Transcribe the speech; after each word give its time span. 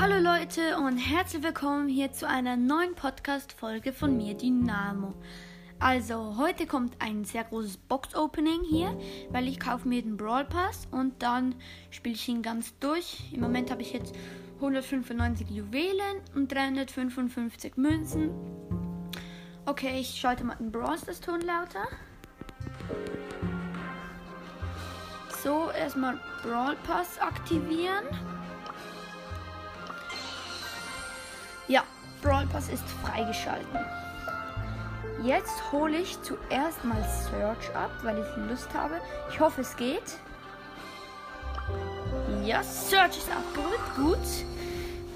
Hallo 0.00 0.16
Leute 0.16 0.78
und 0.78 0.96
herzlich 0.96 1.42
willkommen 1.42 1.86
hier 1.86 2.10
zu 2.10 2.26
einer 2.26 2.56
neuen 2.56 2.94
Podcast-Folge 2.94 3.92
von 3.92 4.16
mir, 4.16 4.32
Dynamo. 4.32 5.12
Also, 5.78 6.38
heute 6.38 6.66
kommt 6.66 6.94
ein 7.00 7.26
sehr 7.26 7.44
großes 7.44 7.76
Box-Opening 7.76 8.62
hier, 8.62 8.98
weil 9.28 9.46
ich 9.46 9.60
kaufe 9.60 9.86
mir 9.86 10.00
den 10.00 10.16
Brawl 10.16 10.46
Pass 10.46 10.88
und 10.90 11.22
dann 11.22 11.54
spiele 11.90 12.14
ich 12.14 12.26
ihn 12.30 12.40
ganz 12.40 12.78
durch. 12.78 13.30
Im 13.30 13.40
Moment 13.40 13.70
habe 13.70 13.82
ich 13.82 13.92
jetzt 13.92 14.14
195 14.54 15.50
Juwelen 15.50 16.22
und 16.34 16.50
355 16.50 17.76
Münzen. 17.76 18.30
Okay, 19.66 20.00
ich 20.00 20.18
schalte 20.18 20.44
mal 20.44 20.54
den 20.54 20.72
Brawl 20.72 20.96
Stars 20.96 21.20
Ton 21.20 21.42
lauter. 21.42 21.86
So, 25.42 25.70
erstmal 25.78 26.18
Brawl 26.42 26.76
Pass 26.86 27.18
aktivieren. 27.18 28.06
Ja, 31.70 31.84
Brawl 32.20 32.48
Pass 32.48 32.68
ist 32.68 32.82
freigeschalten. 33.04 33.78
Jetzt 35.22 35.70
hole 35.70 35.98
ich 35.98 36.20
zuerst 36.20 36.84
mal 36.84 37.00
Search 37.30 37.72
ab, 37.76 37.92
weil 38.02 38.18
ich 38.18 38.48
Lust 38.48 38.74
habe. 38.74 39.00
Ich 39.30 39.38
hoffe, 39.38 39.60
es 39.60 39.76
geht. 39.76 40.18
Ja, 42.44 42.64
Search 42.64 43.18
ist 43.18 43.30
abgeholt. 43.30 43.78
Gut. 43.94 44.18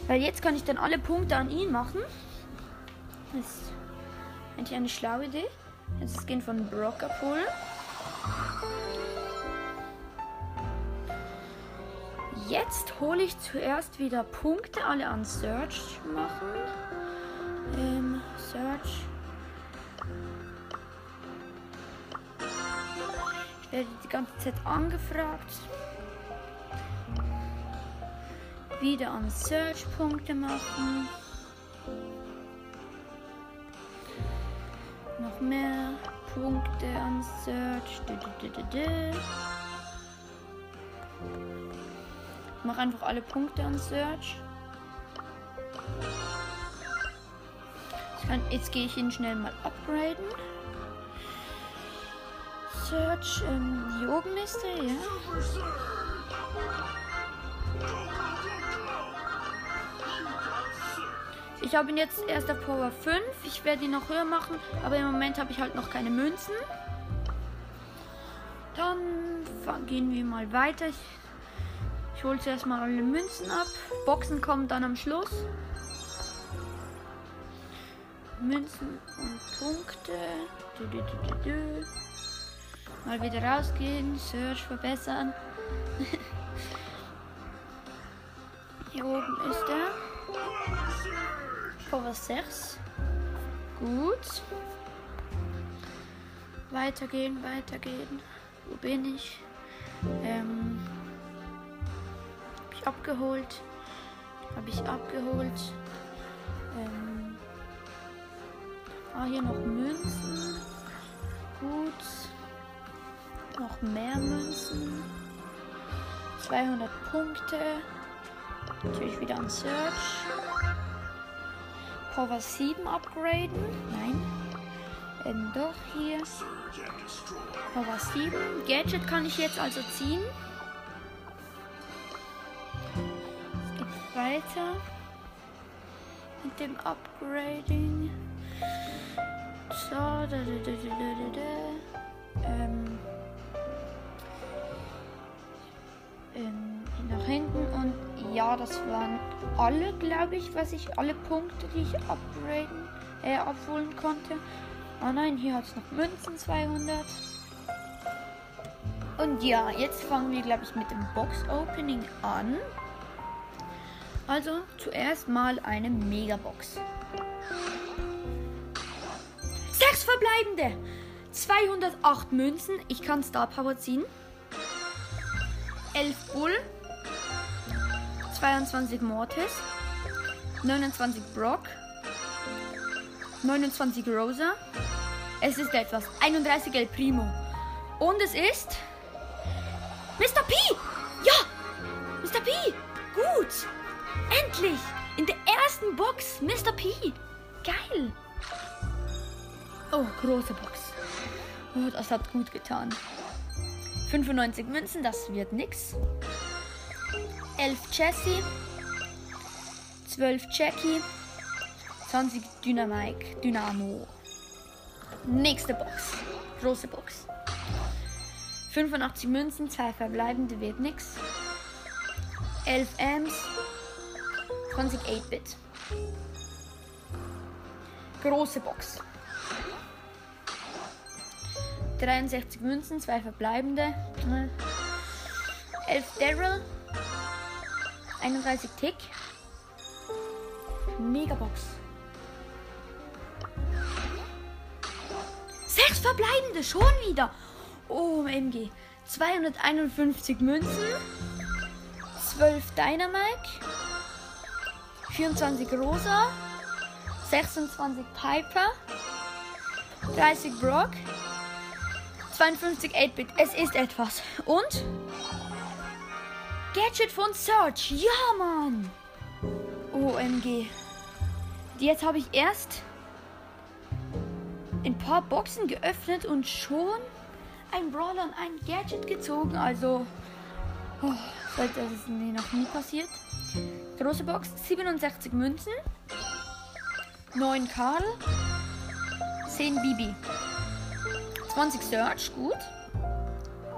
Weil 0.06 0.22
jetzt 0.22 0.42
kann 0.42 0.54
ich 0.54 0.62
dann 0.62 0.78
alle 0.78 0.96
Punkte 0.96 1.34
an 1.34 1.50
ihn 1.50 1.72
machen. 1.72 1.98
Das 3.32 3.44
ist 3.44 3.72
eigentlich 4.56 4.76
eine 4.76 4.88
schlaue 4.88 5.24
Idee. 5.24 5.46
Jetzt 5.98 6.24
gehen 6.24 6.40
von 6.40 6.68
Brock 6.68 7.02
abholen. 7.02 7.48
Jetzt 12.48 13.00
hole 13.00 13.22
ich 13.22 13.38
zuerst 13.40 13.98
wieder 13.98 14.22
Punkte 14.22 14.84
alle 14.84 15.06
an 15.06 15.24
Search 15.24 15.98
machen. 16.14 16.48
Ähm, 17.78 18.20
Search. 18.36 19.04
Ich 23.62 23.72
werde 23.72 23.88
die 24.04 24.08
ganze 24.08 24.38
Zeit 24.38 24.54
angefragt. 24.64 25.52
Wieder 28.80 29.10
an 29.10 29.30
Search 29.30 29.86
Punkte 29.96 30.34
machen. 30.34 31.08
Noch 35.18 35.40
mehr 35.40 35.92
Punkte 36.34 36.86
an 37.00 37.24
Search. 37.42 38.02
Du, 38.06 38.48
du, 38.48 38.62
du. 38.70 39.14
Mach 42.64 42.78
einfach 42.78 43.02
alle 43.02 43.20
Punkte 43.20 43.62
an 43.62 43.78
Search. 43.78 44.36
Kann, 48.26 48.40
jetzt 48.50 48.72
gehe 48.72 48.86
ich 48.86 48.96
ihn 48.96 49.10
schnell 49.10 49.36
mal 49.36 49.52
upgraden. 49.62 50.24
Search, 52.88 53.42
ähm, 53.46 53.84
hier 53.98 54.10
oben 54.10 54.36
ist 54.42 54.58
er, 54.64 54.82
ja. 54.82 54.94
Ich 61.60 61.74
habe 61.74 61.90
ihn 61.90 61.96
jetzt 61.98 62.22
erst 62.28 62.50
auf 62.50 62.64
Power 62.64 62.90
5. 62.90 63.20
Ich 63.44 63.64
werde 63.64 63.84
ihn 63.84 63.90
noch 63.90 64.08
höher 64.08 64.24
machen, 64.24 64.56
aber 64.84 64.96
im 64.96 65.06
Moment 65.06 65.38
habe 65.38 65.52
ich 65.52 65.58
halt 65.58 65.74
noch 65.74 65.90
keine 65.90 66.10
Münzen. 66.10 66.54
Dann 68.74 69.44
gehen 69.86 70.12
wir 70.12 70.24
mal 70.24 70.50
weiter. 70.52 70.86
Ich, 70.88 70.96
ich 72.24 72.30
hole 72.30 72.40
zuerst 72.40 72.64
mal 72.64 72.80
alle 72.80 73.02
Münzen 73.02 73.50
ab. 73.50 73.66
Boxen 74.06 74.40
kommen 74.40 74.66
dann 74.66 74.82
am 74.82 74.96
Schluss. 74.96 75.44
Münzen 78.40 78.98
und 79.18 79.40
Punkte. 79.58 80.12
Du, 80.78 80.86
du, 80.86 81.02
du, 81.44 81.86
mal 83.04 83.20
wieder 83.20 83.42
rausgehen. 83.42 84.18
Search 84.18 84.62
verbessern. 84.62 85.34
Hier 88.92 89.04
oben 89.04 89.36
ist 89.50 89.64
er. 89.68 89.90
Power 91.90 92.14
6. 92.14 92.78
Gut. 93.80 94.42
Weitergehen, 96.70 97.36
weitergehen. 97.44 98.22
Wo 98.66 98.76
bin 98.76 99.14
ich? 99.14 99.40
Ähm, 100.22 100.63
abgeholt. 102.86 103.62
Habe 104.56 104.68
ich 104.68 104.80
abgeholt. 104.84 105.74
Ähm, 106.78 107.36
ah, 109.14 109.24
hier 109.24 109.42
noch 109.42 109.54
Münzen. 109.54 110.60
Gut. 111.60 113.58
Noch 113.58 113.82
mehr 113.82 114.16
Münzen. 114.16 115.04
200 116.40 116.90
Punkte. 117.10 117.58
Natürlich 118.82 119.20
wieder 119.20 119.36
an 119.38 119.48
Search. 119.48 120.24
Power 122.14 122.40
7 122.40 122.86
upgraden. 122.86 123.50
Nein. 123.92 124.22
Ähm, 125.24 125.50
doch 125.54 125.74
hier. 125.94 126.18
Power 127.72 127.98
7. 128.12 128.32
Gadget 128.68 129.06
kann 129.08 129.26
ich 129.26 129.38
jetzt 129.38 129.58
also 129.58 129.80
ziehen. 129.96 130.20
Weiter. 134.24 134.76
Mit 136.42 136.58
dem 136.60 136.76
Upgrading. 136.84 138.10
So, 139.70 139.94
da, 139.94 140.26
da, 140.26 140.36
da, 140.36 140.72
da, 140.82 140.94
da, 141.20 141.40
da. 141.40 142.48
Ähm, 142.48 142.98
ähm, 146.34 146.82
nach 147.08 147.24
hinten 147.24 147.66
und 147.74 147.94
ja, 148.34 148.56
das 148.56 148.70
waren 148.88 149.18
alle, 149.58 149.92
glaube 149.94 150.36
ich, 150.36 150.54
was 150.54 150.72
ich, 150.72 150.98
alle 150.98 151.14
Punkte, 151.14 151.66
die 151.74 151.82
ich 151.82 151.94
upgraden, 152.08 152.88
äh, 153.22 153.36
abholen 153.36 153.94
konnte. 153.96 154.34
Oh 155.02 155.12
nein, 155.12 155.36
hier 155.36 155.54
hat 155.54 155.64
es 155.64 155.76
noch 155.76 155.90
Münzen 155.90 156.36
200. 156.36 157.04
Und 159.18 159.42
ja, 159.42 159.70
jetzt 159.70 160.02
fangen 160.04 160.32
wir, 160.32 160.42
glaube 160.42 160.64
ich, 160.64 160.74
mit 160.74 160.90
dem 160.90 161.06
Box-Opening 161.14 162.04
an. 162.22 162.56
Also 164.26 164.62
zuerst 164.78 165.28
mal 165.28 165.58
eine 165.60 165.90
Megabox. 165.90 166.78
Sechs 169.72 170.04
verbleibende. 170.04 170.76
208 171.32 172.32
Münzen. 172.32 172.76
Ich 172.88 173.02
kann 173.02 173.22
Star 173.22 173.48
Power 173.48 173.76
ziehen. 173.76 174.04
11 175.94 176.16
Bull. 176.32 176.52
22 178.38 179.02
Mortis. 179.02 179.52
29 180.62 181.22
Brock. 181.34 181.64
29 183.42 184.08
Rosa. 184.08 184.54
Es 185.42 185.58
ist 185.58 185.74
etwas. 185.74 186.04
31 186.22 186.74
El 186.74 186.86
Primo. 186.86 187.28
Und 187.98 188.16
es 188.22 188.34
ist. 188.34 188.78
Mr. 190.18 190.42
P! 190.46 190.54
Ja! 191.24 191.34
Mr. 192.22 192.40
P! 192.40 192.50
Gut! 193.14 193.66
Endlich! 194.42 194.80
In 195.16 195.26
der 195.26 195.36
ersten 195.46 195.94
Box 195.96 196.40
Mr. 196.40 196.72
P! 196.72 196.88
Geil! 197.62 198.12
Oh, 199.92 200.04
große 200.20 200.54
Box. 200.54 200.92
Oh, 201.76 201.90
das 201.92 202.10
hat 202.10 202.32
gut 202.32 202.50
getan. 202.50 202.94
95 204.10 204.66
Münzen, 204.66 205.02
das 205.02 205.32
wird 205.32 205.52
nix. 205.52 205.94
11 207.58 207.78
Jessie. 207.92 208.42
12 210.08 210.42
Jackie. 210.52 211.00
20 212.10 212.42
Dynamike, 212.64 213.36
Dynamo. 213.40 214.06
Nächste 215.26 215.74
Box. 215.74 216.12
Große 216.60 216.88
Box. 216.88 217.26
85 218.72 219.28
Münzen, 219.28 219.70
2 219.70 219.92
verbleibende 219.92 220.60
wird 220.60 220.80
nix. 220.80 221.14
11 222.66 222.88
Ams. 222.98 223.32
20 224.74 225.00
8-Bit. 225.00 225.56
Große 228.22 228.58
Box. 228.58 228.98
63 232.00 232.60
Münzen, 232.60 233.00
2 233.00 233.20
verbleibende. 233.20 233.94
11 235.86 236.04
Daryl. 236.18 236.60
31 238.20 238.70
Tick. 238.80 238.96
Megabox. 240.98 241.62
6 245.68 245.98
verbleibende, 246.00 246.64
schon 246.64 246.82
wieder. 247.06 247.30
Oh, 247.88 248.24
MG. 248.26 248.70
251 249.06 250.40
Münzen. 250.40 250.84
12 252.36 252.70
Dynamite. 252.74 253.83
24 255.14 255.72
Rosa, 255.74 256.26
26 257.30 258.04
Piper, 258.14 258.72
30 260.16 260.58
Brock, 260.58 260.90
52 262.32 262.92
8-Bit. 262.96 263.28
Es 263.38 263.54
ist 263.54 263.76
etwas. 263.76 264.22
Und 264.44 264.84
Gadget 266.74 267.12
von 267.12 267.32
Search. 267.32 267.92
Ja, 267.92 268.10
Mann. 268.36 268.90
OMG. 269.92 270.66
Jetzt 271.78 272.02
habe 272.04 272.18
ich 272.18 272.26
erst 272.32 272.82
ein 274.84 274.98
paar 274.98 275.22
Boxen 275.22 275.68
geöffnet 275.68 276.24
und 276.24 276.44
schon 276.44 276.98
ein 277.70 277.92
Brawler 277.92 278.24
und 278.24 278.34
ein 278.34 278.58
Gadget 278.66 279.06
gezogen. 279.06 279.54
Also, 279.56 280.04
oh, 281.02 281.12
das 281.56 282.08
mir 282.08 282.32
noch 282.32 282.52
nie 282.52 282.64
passiert. 282.64 283.08
Große 283.98 284.24
Box, 284.24 284.50
67 284.66 285.32
Münzen, 285.32 285.72
9 287.34 287.68
Karl, 287.68 288.04
10 289.48 289.76
Bibi, 289.76 290.14
20 291.54 291.80
Search, 291.82 292.34
gut. 292.34 292.58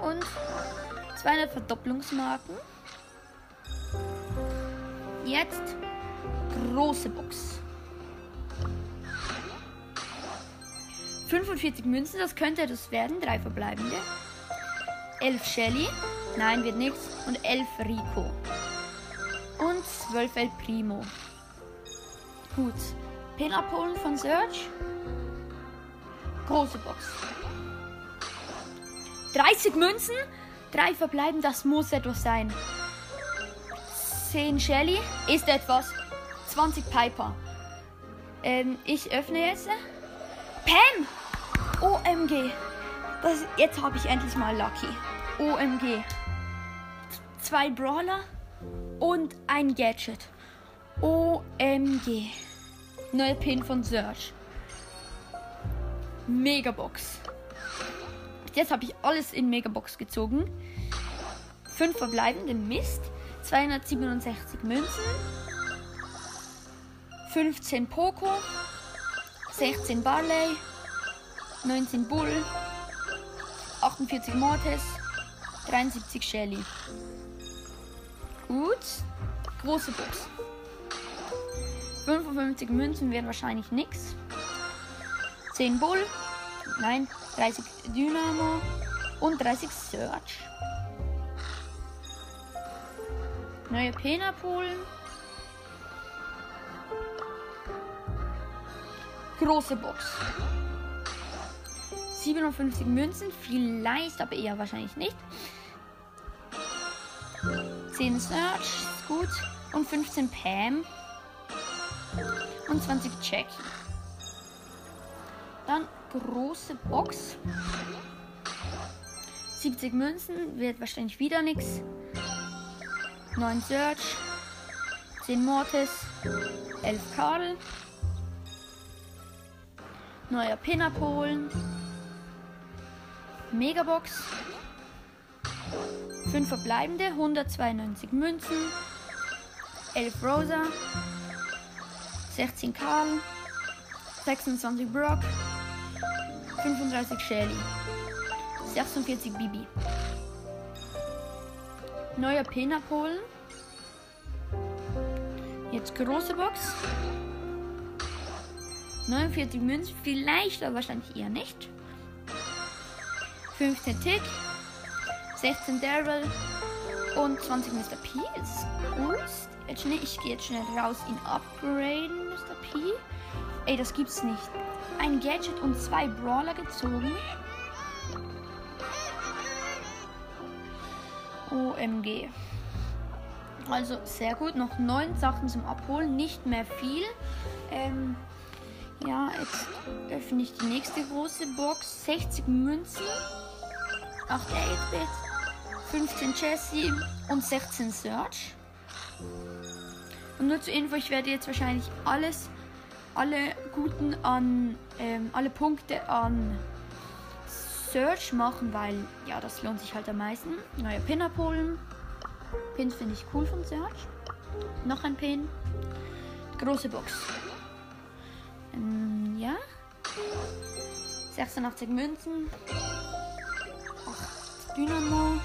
Und 0.01 0.25
200 1.21 1.51
Verdopplungsmarken. 1.51 2.55
Jetzt 5.25 5.61
große 6.71 7.09
Box. 7.09 7.59
45 11.27 11.85
Münzen, 11.85 12.19
das 12.19 12.35
könnte 12.35 12.65
das 12.65 12.89
werden. 12.91 13.19
Drei 13.21 13.39
verbleibende. 13.39 13.95
11 15.19 15.45
Shelly. 15.45 15.87
Nein, 16.37 16.63
wird 16.63 16.77
nichts. 16.77 17.09
Und 17.27 17.43
11 17.43 17.67
Rico. 17.79 18.31
Und 20.07 20.13
12 20.13 20.35
El 20.35 20.51
Primo. 20.63 21.01
Gut. 22.55 22.73
Pin 23.37 23.53
abholen 23.53 23.95
von 23.97 24.17
Search. 24.17 24.67
Große 26.47 26.77
Box. 26.79 26.97
30 29.33 29.75
Münzen. 29.75 30.15
Drei 30.71 30.93
verbleiben, 30.93 31.41
das 31.41 31.65
muss 31.65 31.91
etwas 31.91 32.23
sein. 32.23 32.53
10 34.31 34.59
Shelly 34.59 34.99
ist 35.27 35.47
etwas. 35.47 35.91
20 36.49 36.89
Piper. 36.89 37.35
Ähm, 38.43 38.77
ich 38.85 39.11
öffne 39.11 39.39
jetzt. 39.47 39.67
Pam! 40.65 41.07
OMG. 41.81 42.51
Das, 43.21 43.45
jetzt 43.57 43.81
habe 43.81 43.97
ich 43.97 44.05
endlich 44.05 44.35
mal 44.35 44.55
Lucky. 44.55 44.87
OMG. 45.39 46.03
Zwei 47.41 47.69
Brawler 47.69 48.19
und 48.99 49.35
ein 49.47 49.75
Gadget. 49.75 50.27
OMG. 51.01 52.29
Neuer 53.11 53.35
Pin 53.35 53.63
von 53.63 53.83
Search. 53.83 54.33
Megabox. 56.27 57.19
Jetzt 58.53 58.71
habe 58.71 58.85
ich 58.85 58.95
alles 59.03 59.33
in 59.33 59.49
Megabox 59.49 59.97
gezogen. 59.97 60.49
Fünf 61.63 61.97
verbleibende 61.97 62.53
Mist. 62.53 63.01
267 63.43 64.63
Münzen. 64.63 65.03
15 67.31 67.87
Poco. 67.87 68.27
16 69.51 70.01
Barley. 70.01 70.55
19 71.63 72.07
Bull. 72.07 72.43
48 73.81 74.33
Mortis. 74.33 74.81
73 75.69 76.23
Shelly. 76.23 76.63
Gut. 78.47 78.77
Große 79.61 79.91
Box. 79.91 80.27
55 82.05 82.69
Münzen 82.69 83.11
wären 83.11 83.25
wahrscheinlich 83.25 83.71
nichts. 83.71 84.15
10 85.53 85.79
Bull. 85.79 85.99
Nein, 86.79 87.07
30 87.35 87.65
Dynamo. 87.93 88.61
Und 89.19 89.41
30 89.41 89.69
Search. 89.69 90.39
Neue 93.69 93.91
Pena 93.91 94.31
Polen. 94.31 94.77
Große 99.39 99.75
Box. 99.75 100.05
57 102.23 102.85
Münzen, 102.85 103.27
vielleicht, 103.41 104.21
aber 104.21 104.33
eher 104.33 104.57
wahrscheinlich 104.57 104.95
nicht. 104.95 105.15
10 107.97 108.19
Search, 108.19 108.61
ist 108.61 109.07
gut. 109.07 109.27
Und 109.73 109.87
15 109.87 110.29
Pam. 110.29 110.85
Und 112.69 112.83
20 112.83 113.11
Jackie. 113.23 113.47
Dann 115.65 115.87
große 116.11 116.75
Box. 116.75 117.37
70 119.61 119.93
Münzen, 119.93 120.59
wird 120.59 120.79
wahrscheinlich 120.79 121.19
wieder 121.19 121.41
nichts. 121.41 121.81
9 123.35 123.61
Search. 123.61 124.15
10 125.25 125.43
Mortis. 125.43 125.89
11 126.83 127.01
Karl. 127.15 127.57
Neuer 130.29 130.57
Pin 130.57 130.83
abholen. 130.83 131.49
Megabox. 133.51 134.21
5 136.31 136.47
verbleibende, 136.47 137.05
192 137.05 138.11
Münzen. 138.11 138.57
11 139.95 140.13
Rosa. 140.23 140.63
16 142.35 142.73
Karl. 142.73 143.07
26 144.25 144.91
Brock. 144.91 145.19
35 146.61 147.19
Shelly. 147.19 147.55
46 148.73 149.33
Bibi. 149.33 149.65
Neuer 152.17 152.43
Pin 152.43 152.73
abholen. 152.73 153.19
Jetzt 155.71 155.95
große 155.95 156.33
Box. 156.33 156.73
49 159.07 159.61
Münzen, 159.61 159.95
vielleicht, 160.03 160.63
aber 160.63 160.75
wahrscheinlich 160.75 161.15
eher 161.15 161.29
nicht. 161.29 161.69
15 163.57 164.01
Tick, 164.01 164.21
16 165.37 165.79
Daryl 165.81 166.23
und 167.15 167.39
20 167.39 167.73
Mr. 167.73 167.95
P. 168.01 168.19
Ist 168.41 168.65
gut. 168.95 169.17
Jetzt 169.67 169.81
schnell, 169.81 169.99
ich 170.01 170.19
gehe 170.21 170.31
jetzt 170.31 170.45
schnell 170.45 170.63
raus, 170.79 170.97
ihn 171.07 171.17
upgraden, 171.25 172.29
Mr. 172.29 172.55
P. 172.61 172.79
Ey, 173.65 173.77
das 173.77 173.93
gibt's 173.93 174.23
nicht. 174.23 174.49
Ein 174.99 175.19
Gadget 175.19 175.59
und 175.61 175.79
zwei 175.79 176.07
Brawler 176.07 176.53
gezogen. 176.53 177.11
OMG. 181.51 182.29
Also 183.69 183.97
sehr 184.05 184.35
gut. 184.35 184.55
Noch 184.55 184.79
neun 184.79 185.15
Sachen 185.17 185.49
zum 185.49 185.65
Abholen. 185.65 186.15
Nicht 186.15 186.45
mehr 186.45 186.65
viel. 186.65 187.03
Ähm, 187.71 188.15
ja, 189.05 189.29
jetzt 189.39 189.67
öffne 190.09 190.43
ich 190.43 190.53
die 190.57 190.65
nächste 190.65 191.03
große 191.03 191.45
Box. 191.55 192.05
60 192.05 192.47
Münzen. 192.47 193.03
8 194.29 194.47
8-Bit. 194.47 195.26
15 195.91 196.33
Jessie 196.33 196.91
und 197.29 197.43
16 197.43 197.91
Search. 197.91 198.53
Und 200.39 200.47
nur 200.47 200.61
zur 200.61 200.73
Info, 200.73 200.95
ich 200.95 201.09
werde 201.09 201.29
jetzt 201.29 201.47
wahrscheinlich 201.47 201.85
alles, 202.05 202.49
alle 203.15 203.55
guten 203.73 204.15
an, 204.23 204.75
ähm, 204.99 205.29
alle 205.33 205.49
Punkte 205.49 206.07
an 206.09 206.57
Search 207.91 208.33
machen, 208.33 208.73
weil 208.73 208.95
ja, 209.25 209.39
das 209.39 209.63
lohnt 209.63 209.79
sich 209.79 209.93
halt 209.93 210.07
am 210.09 210.17
meisten. 210.17 210.49
Neue 210.77 210.99
Pin 210.99 211.21
abholen. 211.21 211.79
Pins 212.75 212.95
finde 212.95 213.13
ich 213.13 213.25
cool 213.33 213.45
von 213.45 213.63
Search. 213.63 214.07
Noch 214.85 215.03
ein 215.03 215.15
Pin. 215.15 215.47
Große 216.59 216.89
Box. 216.89 217.13
Ähm, 218.73 219.37
ja. 219.39 219.55
86 221.35 221.87
Münzen. 221.89 222.49
8 224.05 224.77
Dynamo. 224.77 225.39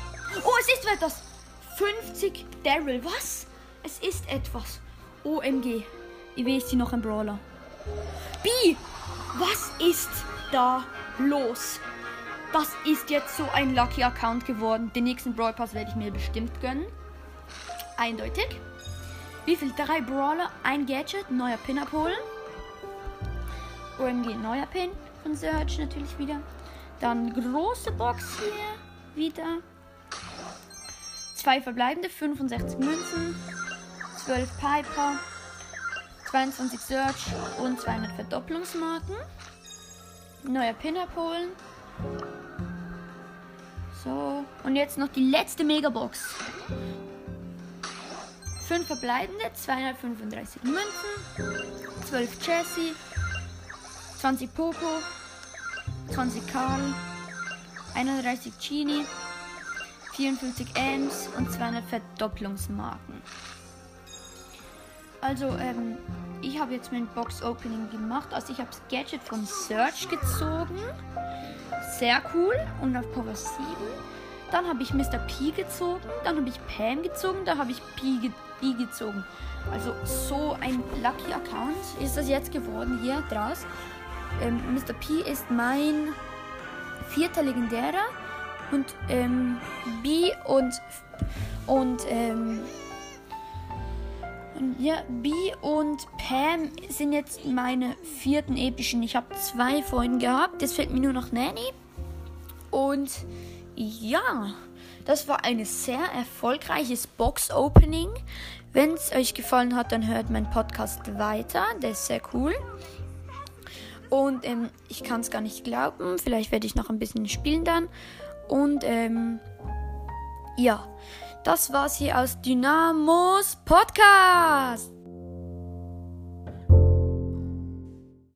Oh, 0.44 0.52
es 0.60 0.68
ist 0.68 0.90
etwas. 0.90 1.22
50 1.76 2.46
Daryl. 2.64 3.04
Was? 3.04 3.46
Es 3.82 3.98
ist 3.98 4.28
etwas. 4.28 4.80
OMG. 5.24 5.84
Ich 6.34 6.46
weiß 6.46 6.70
sie 6.70 6.76
noch 6.76 6.92
ein 6.92 7.02
Brawler. 7.02 7.38
B! 8.42 8.76
Was 9.38 9.70
ist 9.78 10.10
da 10.50 10.84
los? 11.18 11.78
Das 12.52 12.68
ist 12.84 13.08
jetzt 13.08 13.36
so 13.36 13.48
ein 13.54 13.74
Lucky 13.74 14.02
Account 14.02 14.44
geworden. 14.46 14.90
Den 14.94 15.04
nächsten 15.04 15.34
Brawl 15.34 15.52
Pass 15.52 15.74
werde 15.74 15.90
ich 15.90 15.96
mir 15.96 16.10
bestimmt 16.10 16.60
gönnen. 16.60 16.86
Eindeutig. 17.96 18.48
Wie 19.46 19.56
viel? 19.56 19.72
Drei 19.72 20.00
Brawler, 20.00 20.50
ein 20.62 20.86
Gadget, 20.86 21.30
neuer 21.30 21.56
Pin 21.58 21.78
abholen. 21.78 22.18
OMG, 23.98 24.34
neuer 24.36 24.66
Pin 24.66 24.90
von 25.22 25.34
Search 25.34 25.78
natürlich 25.78 26.18
wieder. 26.18 26.40
Dann 27.00 27.32
große 27.32 27.90
Box 27.92 28.38
hier 28.38 29.22
wieder. 29.22 29.58
Zwei 31.42 31.60
verbleibende, 31.60 32.08
65 32.08 32.78
Münzen, 32.78 33.34
12 34.24 34.48
Piper, 34.60 35.18
22 36.30 36.78
Search 36.78 37.26
und 37.58 37.80
200 37.80 38.12
Verdopplungsmarken. 38.12 39.16
Neuer 40.44 40.72
Pin 40.72 40.96
abholen. 40.96 41.48
So, 44.04 44.44
und 44.62 44.76
jetzt 44.76 44.98
noch 44.98 45.08
die 45.08 45.28
letzte 45.30 45.64
Megabox. 45.64 46.36
5 48.68 48.86
verbleibende, 48.86 49.52
235 49.52 50.62
Münzen, 50.62 51.66
12 52.08 52.46
Jesse, 52.46 52.94
20 54.20 54.54
Poco, 54.54 55.00
20 56.12 56.46
Karl, 56.46 56.94
31 57.96 58.52
Genie, 58.60 59.04
54 60.12 60.66
Ems 60.74 61.28
und 61.36 61.50
200 61.50 61.84
Verdopplungsmarken. 61.84 63.22
Also, 65.20 65.46
ähm, 65.58 65.96
ich 66.42 66.58
habe 66.60 66.74
jetzt 66.74 66.92
mein 66.92 67.06
Box-Opening 67.06 67.90
gemacht. 67.90 68.28
Also, 68.32 68.52
ich 68.52 68.58
habe 68.58 68.68
das 68.70 68.82
Gadget 68.90 69.22
von 69.22 69.46
Search 69.46 70.08
gezogen. 70.08 70.78
Sehr 71.98 72.20
cool. 72.34 72.54
Und 72.80 72.96
auf 72.96 73.10
Power 73.12 73.34
7. 73.34 73.62
Dann 74.50 74.66
habe 74.66 74.82
ich 74.82 74.92
Mr. 74.92 75.18
P 75.18 75.52
gezogen. 75.52 76.02
Dann 76.24 76.36
habe 76.36 76.48
ich 76.48 76.58
Pam 76.66 77.02
gezogen. 77.02 77.44
Dann 77.44 77.58
habe 77.58 77.70
ich 77.70 77.80
P 77.96 78.18
ge 78.20 78.30
B 78.60 78.74
gezogen. 78.74 79.24
Also, 79.70 79.94
so 80.04 80.56
ein 80.60 80.82
Lucky 81.02 81.32
Account 81.32 81.76
ist 82.02 82.16
das 82.16 82.28
jetzt 82.28 82.52
geworden 82.52 82.98
hier 83.02 83.22
draus. 83.30 83.64
Ähm, 84.42 84.60
Mr. 84.74 84.92
P 84.94 85.30
ist 85.30 85.50
mein 85.50 86.08
vierter 87.08 87.42
Legendärer. 87.42 88.04
Und 88.72 88.86
ähm, 89.08 89.58
B 90.02 90.30
und, 90.46 90.72
und 91.66 92.02
ähm, 92.08 92.60
ja, 94.78 95.02
B 95.08 95.30
und 95.60 96.06
Pam 96.18 96.70
sind 96.88 97.12
jetzt 97.12 97.44
meine 97.44 97.94
vierten 98.20 98.56
epischen. 98.56 99.02
Ich 99.02 99.14
habe 99.14 99.34
zwei 99.36 99.82
vorhin 99.82 100.18
gehabt. 100.18 100.62
Jetzt 100.62 100.74
fehlt 100.74 100.90
mir 100.90 101.00
nur 101.00 101.12
noch 101.12 101.32
Nanny. 101.32 101.72
Und 102.70 103.10
ja, 103.76 104.54
das 105.04 105.28
war 105.28 105.44
ein 105.44 105.64
sehr 105.64 106.00
erfolgreiches 106.16 107.06
Box-Opening. 107.06 108.08
Wenn 108.72 108.94
es 108.94 109.12
euch 109.12 109.34
gefallen 109.34 109.76
hat, 109.76 109.92
dann 109.92 110.06
hört 110.06 110.30
mein 110.30 110.48
Podcast 110.50 111.18
weiter. 111.18 111.64
Der 111.82 111.90
ist 111.90 112.06
sehr 112.06 112.22
cool. 112.32 112.54
Und 114.08 114.46
ähm, 114.46 114.70
ich 114.88 115.02
kann 115.04 115.20
es 115.20 115.30
gar 115.30 115.40
nicht 115.40 115.64
glauben. 115.64 116.18
Vielleicht 116.18 116.52
werde 116.52 116.66
ich 116.66 116.74
noch 116.74 116.88
ein 116.88 116.98
bisschen 116.98 117.28
spielen 117.28 117.64
dann. 117.64 117.88
Und 118.52 118.84
ähm, 118.84 119.40
ja, 120.58 120.86
das 121.42 121.72
war's 121.72 121.96
hier 121.96 122.18
aus 122.18 122.38
Dynamos 122.42 123.56
Podcast. 123.64 124.92